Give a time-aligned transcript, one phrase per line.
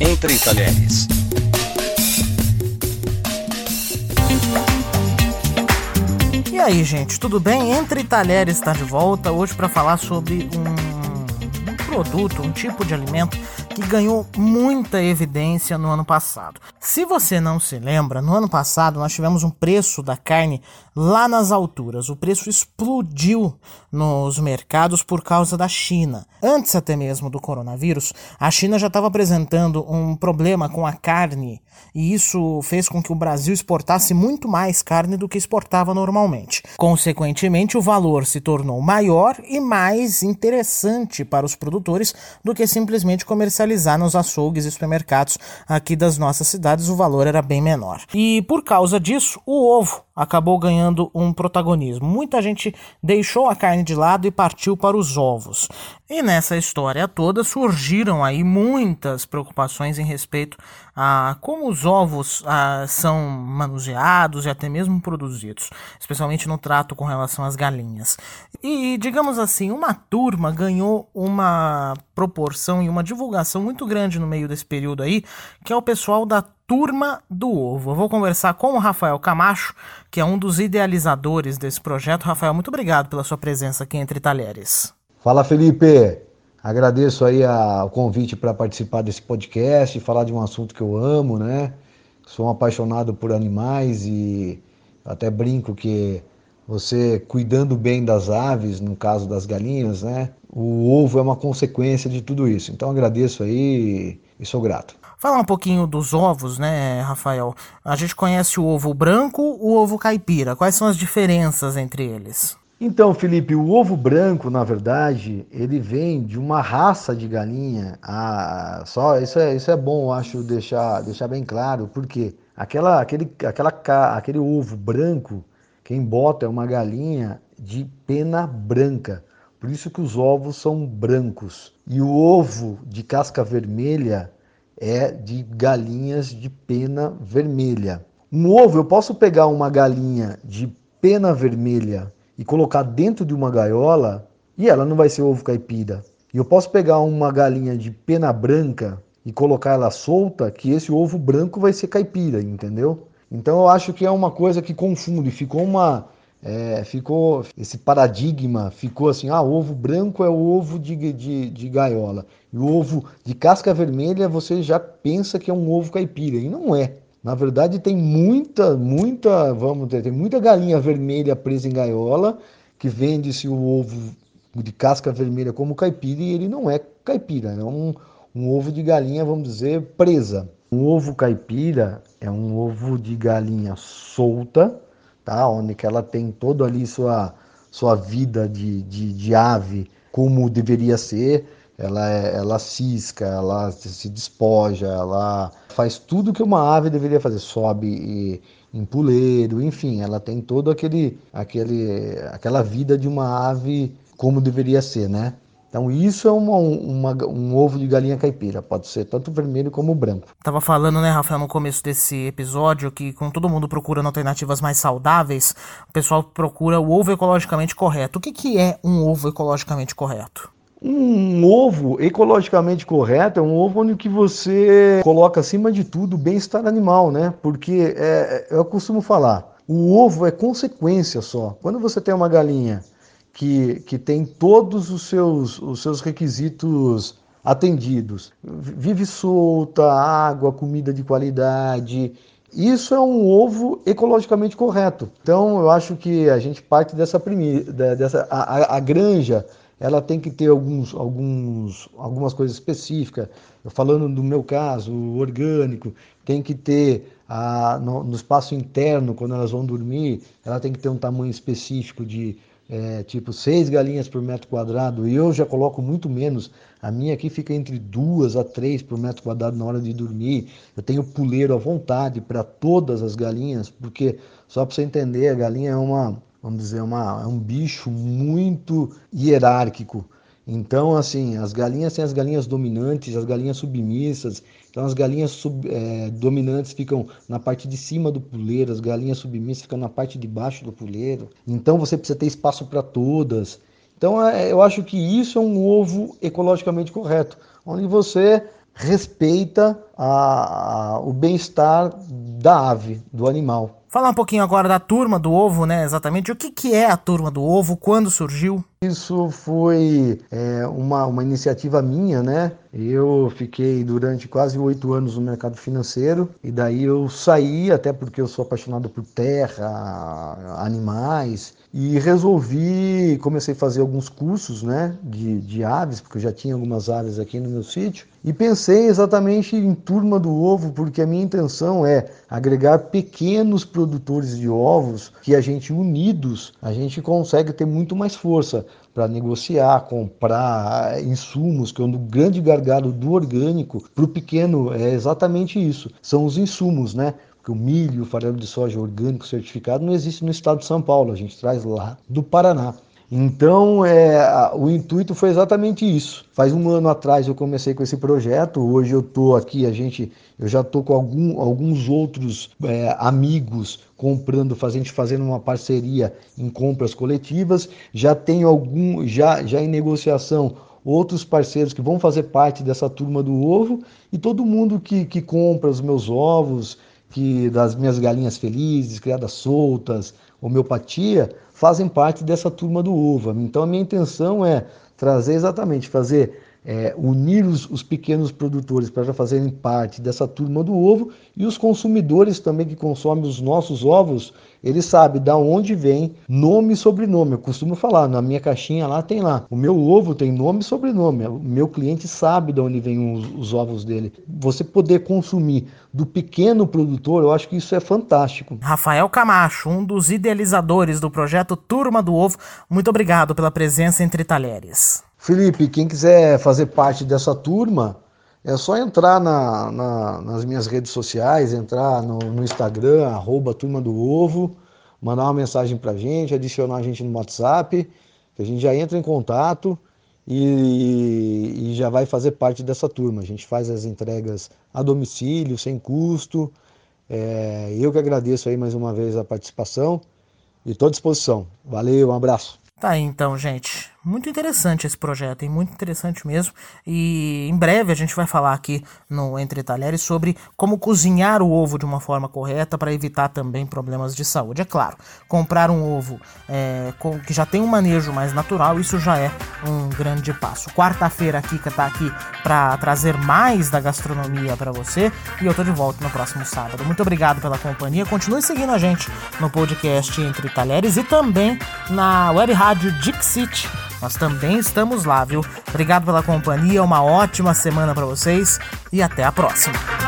[0.00, 1.06] Entre Talheres.
[6.50, 7.72] E aí, gente, tudo bem?
[7.72, 12.94] Entre Talheres está de volta hoje para falar sobre um, um produto, um tipo de
[12.94, 13.36] alimento
[13.80, 16.60] que ganhou muita evidência no ano passado.
[16.78, 20.60] Se você não se lembra, no ano passado nós tivemos um preço da carne
[20.94, 22.08] lá nas alturas.
[22.08, 23.54] O preço explodiu
[23.90, 26.26] nos mercados por causa da China.
[26.42, 31.62] Antes até mesmo do coronavírus, a China já estava apresentando um problema com a carne
[31.94, 36.62] e isso fez com que o Brasil exportasse muito mais carne do que exportava normalmente.
[36.76, 43.24] Consequentemente, o valor se tornou maior e mais interessante para os produtores do que simplesmente
[43.24, 45.38] comercializar nos açougues e supermercados
[45.68, 48.02] aqui das nossas cidades, o valor era bem menor.
[48.14, 52.06] E por causa disso, o ovo acabou ganhando um protagonismo.
[52.06, 55.68] Muita gente deixou a carne de lado e partiu para os ovos.
[56.08, 60.58] E nessa história toda surgiram aí muitas preocupações em respeito
[60.94, 67.04] a como os ovos a, são manuseados e até mesmo produzidos, especialmente no trato com
[67.04, 68.18] relação às galinhas.
[68.62, 74.48] E digamos assim, uma turma ganhou uma proporção e uma divulgação muito grande no meio
[74.48, 75.24] desse período aí,
[75.64, 77.90] que é o pessoal da Turma do Ovo.
[77.90, 79.74] Eu vou conversar com o Rafael Camacho,
[80.08, 82.22] que é um dos idealizadores desse projeto.
[82.22, 84.94] Rafael, muito obrigado pela sua presença aqui entre Talheres.
[85.18, 86.18] Fala, Felipe.
[86.62, 90.96] Agradeço aí a, o convite para participar desse podcast, falar de um assunto que eu
[90.96, 91.72] amo, né?
[92.24, 94.62] Sou um apaixonado por animais e
[95.04, 96.22] até brinco que
[96.68, 100.30] você cuidando bem das aves, no caso das galinhas, né?
[100.48, 102.70] O ovo é uma consequência de tudo isso.
[102.70, 105.00] Então agradeço aí e sou grato.
[105.20, 107.54] Falar um pouquinho dos ovos, né, Rafael?
[107.84, 110.56] A gente conhece o ovo branco, o ovo caipira.
[110.56, 112.56] Quais são as diferenças entre eles?
[112.80, 117.98] Então, Felipe, o ovo branco, na verdade, ele vem de uma raça de galinha.
[118.02, 123.30] Ah, só isso é, isso é bom, acho deixar, deixar bem claro, porque aquela, aquele,
[123.46, 123.68] aquela,
[124.16, 125.44] aquele ovo branco,
[125.84, 129.22] quem bota é uma galinha de pena branca.
[129.60, 131.74] Por isso que os ovos são brancos.
[131.86, 134.32] E o ovo de casca vermelha
[134.80, 138.04] é de galinhas de pena vermelha.
[138.32, 143.50] Um ovo, eu posso pegar uma galinha de pena vermelha e colocar dentro de uma
[143.50, 144.26] gaiola
[144.56, 146.02] e ela não vai ser ovo caipira.
[146.32, 150.90] E eu posso pegar uma galinha de pena branca e colocar ela solta, que esse
[150.90, 153.06] ovo branco vai ser caipira, entendeu?
[153.30, 156.06] Então eu acho que é uma coisa que confunde, ficou uma
[156.42, 161.68] é, ficou esse paradigma, ficou assim, ah, ovo branco é o ovo de, de, de
[161.68, 162.24] gaiola.
[162.52, 166.48] E o ovo de casca vermelha você já pensa que é um ovo caipira, e
[166.48, 166.94] não é.
[167.22, 172.38] Na verdade tem muita, muita, vamos ter, tem muita galinha vermelha presa em gaiola
[172.78, 174.16] que vende-se o ovo
[174.56, 177.94] de casca vermelha como caipira e ele não é caipira, é um,
[178.34, 180.48] um ovo de galinha, vamos dizer, presa.
[180.72, 184.80] Um ovo caipira é um ovo de galinha solta,
[185.24, 185.48] tá?
[185.48, 187.34] onde que ela tem todo ali sua,
[187.70, 191.46] sua vida de, de, de ave como deveria ser.
[191.78, 197.38] Ela, é, ela cisca, ela se despoja, ela faz tudo que uma ave deveria fazer,
[197.38, 198.42] sobe e,
[198.72, 204.82] em puleiro, enfim, ela tem todo aquele, aquele, aquela vida de uma ave como deveria
[204.82, 205.34] ser, né?
[205.70, 209.94] Então isso é uma, uma, um ovo de galinha caipira, pode ser tanto vermelho como
[209.94, 210.26] branco.
[210.42, 214.78] Tava falando, né, Rafael, no começo desse episódio, que com todo mundo procurando alternativas mais
[214.78, 215.54] saudáveis,
[215.88, 218.18] o pessoal procura o ovo ecologicamente correto.
[218.18, 220.50] O que, que é um ovo ecologicamente correto?
[220.82, 226.18] Um ovo ecologicamente correto é um ovo onde que você coloca acima de tudo o
[226.18, 227.32] bem-estar animal, né?
[227.42, 231.56] Porque é, eu costumo falar, o ovo é consequência só.
[231.62, 232.82] Quando você tem uma galinha
[233.32, 238.32] que, que tem todos os seus, os seus requisitos atendidos.
[238.42, 242.12] Vive solta, água, comida de qualidade.
[242.52, 245.10] Isso é um ovo ecologicamente correto.
[245.22, 249.46] Então, eu acho que a gente parte dessa premissa, dessa a, a, granja,
[249.78, 253.28] ela tem que ter alguns, alguns, algumas coisas específicas.
[253.64, 259.14] Eu falando do meu caso, o orgânico, tem que ter a, no, no espaço interno,
[259.14, 262.36] quando elas vão dormir, ela tem que ter um tamanho específico de
[262.70, 266.52] é, tipo seis galinhas por metro quadrado, e eu já coloco muito menos.
[266.80, 270.48] A minha aqui fica entre duas a três por metro quadrado na hora de dormir.
[270.76, 275.34] Eu tenho puleiro à vontade para todas as galinhas, porque só para você entender, a
[275.34, 280.08] galinha é uma, vamos dizer, uma, é um bicho muito hierárquico.
[280.46, 284.42] Então, assim, as galinhas têm as galinhas dominantes, as galinhas submissas.
[284.70, 289.18] Então, as galinhas sub, é, dominantes ficam na parte de cima do puleiro, as galinhas
[289.18, 291.28] submissas ficam na parte de baixo do puleiro.
[291.46, 293.60] Então, você precisa ter espaço para todas.
[293.96, 297.36] Então, é, eu acho que isso é um ovo ecologicamente correto,
[297.66, 298.42] onde você
[298.74, 303.82] respeita a, a, o bem-estar da ave, do animal.
[303.88, 305.84] Falar um pouquinho agora da turma do ovo, né?
[305.84, 306.32] Exatamente.
[306.32, 307.76] O que, que é a turma do ovo?
[307.76, 308.64] Quando surgiu?
[308.82, 312.52] Isso foi é, uma, uma iniciativa minha, né?
[312.72, 318.22] Eu fiquei durante quase oito anos no mercado financeiro e daí eu saí, até porque
[318.22, 325.40] eu sou apaixonado por terra, animais, e resolvi, comecei a fazer alguns cursos né, de,
[325.40, 329.54] de aves, porque eu já tinha algumas aves aqui no meu sítio, e pensei exatamente
[329.54, 335.34] em turma do ovo, porque a minha intenção é agregar pequenos produtores de ovos que
[335.34, 341.80] a gente unidos, a gente consegue ter muito mais força para negociar, comprar insumos, que
[341.80, 346.94] é um grande gargalo do orgânico para o pequeno é exatamente isso, são os insumos,
[346.94, 347.14] né?
[347.36, 350.82] Porque o milho, o farelo de soja orgânico certificado não existe no estado de São
[350.82, 352.74] Paulo, a gente traz lá do Paraná.
[353.12, 356.24] Então, é, o intuito foi exatamente isso.
[356.32, 358.60] Faz um ano atrás eu comecei com esse projeto.
[358.60, 363.80] Hoje eu estou aqui, a gente, eu já estou com algum, alguns outros é, amigos
[363.96, 367.68] comprando, fazendo, fazendo uma parceria em compras coletivas.
[367.92, 370.54] Já tenho algum, já, já em negociação
[370.84, 373.80] outros parceiros que vão fazer parte dessa turma do ovo
[374.12, 376.78] e todo mundo que, que compra os meus ovos,
[377.10, 383.34] que das minhas galinhas felizes, criadas soltas, homeopatia, fazem parte dessa turma do uva.
[383.38, 384.66] Então a minha intenção é
[384.96, 390.62] trazer exatamente, fazer é, unir os, os, pequenos produtores para já fazerem parte dessa turma
[390.62, 395.74] do ovo e os consumidores também que consomem os nossos ovos, ele sabe da onde
[395.74, 397.32] vem, nome e sobrenome.
[397.32, 400.64] Eu costumo falar, na minha caixinha lá tem lá, o meu ovo tem nome e
[400.64, 401.26] sobrenome.
[401.26, 404.12] O meu cliente sabe de onde vêm os, os ovos dele.
[404.28, 408.58] Você poder consumir do pequeno produtor, eu acho que isso é fantástico.
[408.60, 412.36] Rafael Camacho, um dos idealizadores do projeto Turma do Ovo,
[412.68, 415.02] muito obrigado pela presença entre talheres.
[415.20, 417.98] Felipe, quem quiser fazer parte dessa turma,
[418.42, 423.82] é só entrar na, na, nas minhas redes sociais, entrar no, no, Instagram, arroba Turma
[423.82, 424.56] do Ovo,
[425.00, 427.86] mandar uma mensagem pra gente, adicionar a gente no WhatsApp,
[428.34, 429.78] que a gente já entra em contato
[430.26, 433.20] e, e já vai fazer parte dessa turma.
[433.20, 436.50] A gente faz as entregas a domicílio, sem custo.
[437.10, 440.00] É, eu que agradeço aí mais uma vez a participação
[440.64, 441.46] e estou à disposição.
[441.62, 442.58] Valeu, um abraço.
[442.80, 443.90] Tá aí então, gente.
[444.02, 445.50] Muito interessante esse projeto, hein?
[445.50, 446.54] muito interessante mesmo.
[446.86, 451.50] E em breve a gente vai falar aqui no Entre Talheres sobre como cozinhar o
[451.50, 454.62] ovo de uma forma correta para evitar também problemas de saúde.
[454.62, 454.96] É claro,
[455.28, 456.18] comprar um ovo
[456.48, 459.30] é, com, que já tem um manejo mais natural, isso já é
[459.68, 460.70] um grande passo.
[460.70, 462.10] Quarta-feira a Kika tá aqui
[462.42, 465.12] para trazer mais da gastronomia para você
[465.42, 466.86] e eu tô de volta no próximo sábado.
[466.86, 468.06] Muito obrigado pela companhia.
[468.06, 471.58] Continue seguindo a gente no podcast Entre Talheres e também
[471.90, 473.68] na web rádio Dixit
[474.00, 475.44] nós também estamos lá, viu?
[475.68, 478.58] Obrigado pela companhia, uma ótima semana para vocês
[478.92, 479.99] e até a próxima.